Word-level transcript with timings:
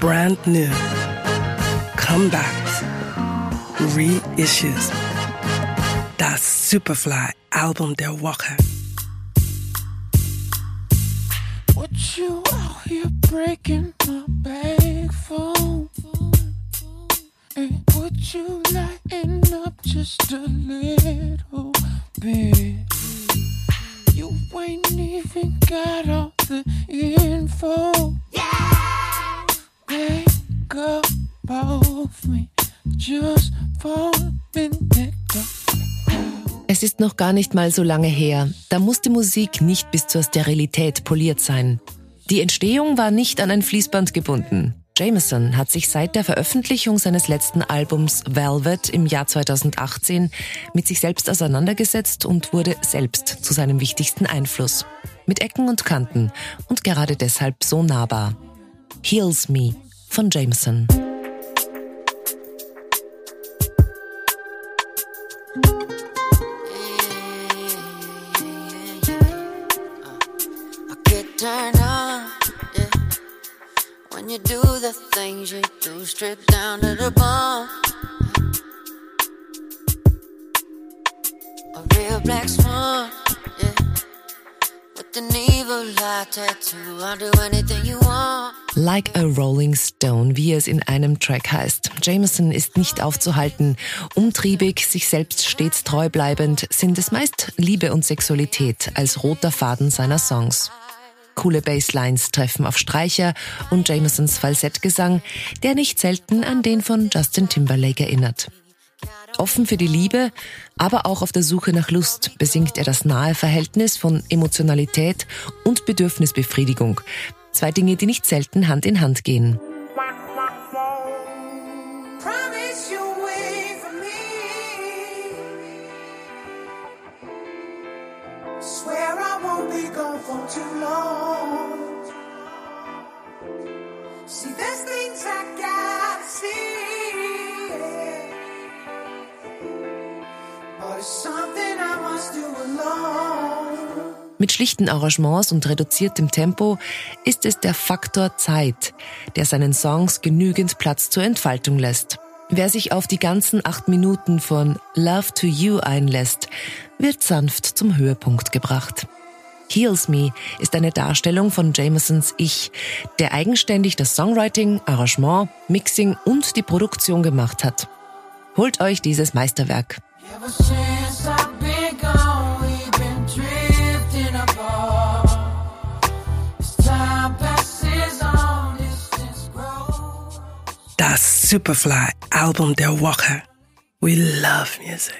brand 0.00 0.38
new, 0.46 0.70
comebacks, 1.96 2.82
reissues. 3.94 4.88
That 6.16 6.38
Superfly 6.38 7.32
Album 7.52 7.94
der 7.94 8.14
Woche. 8.14 8.56
What 11.74 12.16
you 12.16 12.42
out 12.52 12.82
here 12.88 13.10
breaking 13.28 13.92
my 14.06 14.24
bag 14.26 15.12
for? 15.12 15.52
And 17.56 17.84
would 17.94 18.34
you 18.34 18.62
lighten 18.72 19.42
up 19.52 19.82
just 19.82 20.32
a 20.32 20.46
little 20.46 21.72
bit? 22.18 22.76
You 24.14 24.30
ain't 24.58 24.92
even 24.92 25.58
got 25.68 26.08
all 26.08 26.32
the 26.48 26.64
Es 36.66 36.82
ist 36.82 37.00
noch 37.00 37.16
gar 37.16 37.32
nicht 37.32 37.54
mal 37.54 37.70
so 37.72 37.82
lange 37.82 38.06
her. 38.06 38.48
Da 38.68 38.78
musste 38.78 39.10
Musik 39.10 39.60
nicht 39.60 39.90
bis 39.90 40.06
zur 40.06 40.22
Sterilität 40.22 41.04
poliert 41.04 41.40
sein. 41.40 41.80
Die 42.30 42.40
Entstehung 42.40 42.96
war 42.96 43.10
nicht 43.10 43.40
an 43.40 43.50
ein 43.50 43.62
Fließband 43.62 44.14
gebunden. 44.14 44.74
Jameson 44.96 45.56
hat 45.56 45.70
sich 45.70 45.88
seit 45.88 46.14
der 46.14 46.24
Veröffentlichung 46.24 46.98
seines 46.98 47.26
letzten 47.26 47.62
Albums 47.62 48.22
Velvet 48.28 48.90
im 48.90 49.06
Jahr 49.06 49.26
2018 49.26 50.30
mit 50.74 50.86
sich 50.86 51.00
selbst 51.00 51.30
auseinandergesetzt 51.30 52.24
und 52.24 52.52
wurde 52.52 52.76
selbst 52.82 53.26
zu 53.26 53.54
seinem 53.54 53.80
wichtigsten 53.80 54.26
Einfluss. 54.26 54.84
Mit 55.26 55.40
Ecken 55.40 55.68
und 55.68 55.84
Kanten 55.84 56.30
und 56.68 56.84
gerade 56.84 57.16
deshalb 57.16 57.64
so 57.64 57.82
nahbar. 57.82 58.36
Heals 59.02 59.48
Me 59.48 59.74
von 60.08 60.28
Jameson. 60.30 60.86
Turn 71.40 71.74
on, 71.76 72.30
yeah. 72.76 72.90
When 74.10 74.28
you 74.28 74.36
do 74.36 74.60
the 74.60 74.92
things 75.12 75.50
you 75.50 75.62
do, 75.80 76.04
straight 76.04 76.46
down 76.48 76.80
to 76.80 76.94
the 76.94 77.10
bone. 77.10 77.66
A 81.76 81.96
real 81.96 82.20
black 82.20 82.46
swan, 82.46 83.10
yeah. 83.58 83.72
With 84.98 85.16
an 85.16 85.34
evil 85.34 85.94
eye 85.96 86.26
tattoo, 86.30 86.98
I'll 87.00 87.16
do 87.16 87.30
anything 87.40 87.86
you 87.86 87.98
want. 88.00 88.54
Like 88.76 89.16
a 89.16 89.26
Rolling 89.26 89.74
Stone, 89.74 90.36
wie 90.36 90.52
es 90.52 90.68
in 90.68 90.82
einem 90.82 91.20
Track 91.20 91.50
heißt. 91.52 91.90
Jameson 92.02 92.52
ist 92.52 92.76
nicht 92.76 93.02
aufzuhalten. 93.02 93.78
Umtriebig, 94.14 94.86
sich 94.86 95.08
selbst 95.08 95.46
stets 95.46 95.84
treu 95.84 96.10
bleibend, 96.10 96.66
sind 96.70 96.98
es 96.98 97.12
meist 97.12 97.52
Liebe 97.56 97.94
und 97.94 98.04
Sexualität 98.04 98.90
als 98.94 99.22
roter 99.22 99.50
Faden 99.50 99.90
seiner 99.90 100.18
Songs. 100.18 100.70
Coole 101.40 101.62
Basslines 101.62 102.32
treffen 102.32 102.66
auf 102.66 102.76
Streicher 102.76 103.32
und 103.70 103.88
Jamesons 103.88 104.36
Falsettgesang, 104.36 105.22
der 105.62 105.74
nicht 105.74 105.98
selten 105.98 106.44
an 106.44 106.60
den 106.60 106.82
von 106.82 107.08
Justin 107.10 107.48
Timberlake 107.48 108.04
erinnert. 108.04 108.50
Offen 109.38 109.64
für 109.64 109.78
die 109.78 109.86
Liebe, 109.86 110.32
aber 110.76 111.06
auch 111.06 111.22
auf 111.22 111.32
der 111.32 111.42
Suche 111.42 111.72
nach 111.72 111.90
Lust 111.90 112.36
besingt 112.36 112.76
er 112.76 112.84
das 112.84 113.06
nahe 113.06 113.34
Verhältnis 113.34 113.96
von 113.96 114.22
Emotionalität 114.28 115.26
und 115.64 115.86
Bedürfnisbefriedigung. 115.86 117.00
Zwei 117.52 117.72
Dinge, 117.72 117.96
die 117.96 118.04
nicht 118.04 118.26
selten 118.26 118.68
Hand 118.68 118.84
in 118.84 119.00
Hand 119.00 119.24
gehen. 119.24 119.58
Swear 128.60 129.18
I 129.18 129.29
won't 129.42 129.70
be 129.70 129.88
gone 129.94 130.18
for 130.18 130.38
too 130.48 130.80
long. 130.80 131.80
See, 134.26 134.50
there's 134.56 134.82
things 134.82 135.24
I 135.26 135.44
gotta 135.58 136.28
see. 136.28 136.60
But 140.80 140.98
it's 140.98 141.06
something 141.06 141.78
I 141.78 141.96
must 142.00 142.34
do 142.34 142.46
alone. 142.46 143.60
Mit 144.38 144.52
schlichten 144.52 144.88
Arrangements 144.88 145.52
und 145.52 145.68
reduziertem 145.68 146.30
Tempo 146.30 146.78
ist 147.24 147.44
es 147.44 147.60
der 147.60 147.74
Faktor 147.74 148.38
Zeit, 148.38 148.94
der 149.36 149.44
seinen 149.44 149.74
Songs 149.74 150.22
genügend 150.22 150.78
Platz 150.78 151.10
zur 151.10 151.24
Entfaltung 151.24 151.78
lässt. 151.78 152.18
Wer 152.48 152.68
sich 152.68 152.92
auf 152.92 153.06
die 153.06 153.18
ganzen 153.18 153.60
acht 153.64 153.88
Minuten 153.88 154.40
von 154.40 154.78
Love 154.94 155.34
to 155.34 155.46
You 155.46 155.78
einlässt, 155.78 156.48
wird 156.98 157.22
sanft 157.22 157.66
zum 157.66 157.96
Höhepunkt 157.96 158.50
gebracht. 158.50 159.06
Heals 159.70 160.08
Me 160.08 160.32
ist 160.58 160.74
eine 160.74 160.90
Darstellung 160.90 161.50
von 161.50 161.72
Jamesons 161.72 162.34
Ich, 162.36 162.72
der 163.18 163.32
eigenständig 163.32 163.96
das 163.96 164.16
Songwriting, 164.16 164.80
Arrangement, 164.86 165.48
Mixing 165.68 166.16
und 166.24 166.56
die 166.56 166.62
Produktion 166.62 167.22
gemacht 167.22 167.64
hat. 167.64 167.88
Holt 168.56 168.80
euch 168.80 169.00
dieses 169.00 169.32
Meisterwerk. 169.32 169.98
Das 180.96 181.42
Superfly 181.42 182.08
Album 182.30 182.74
der 182.74 183.00
Woche. 183.00 183.42
We 184.00 184.14
love 184.14 184.78
music. 184.84 185.14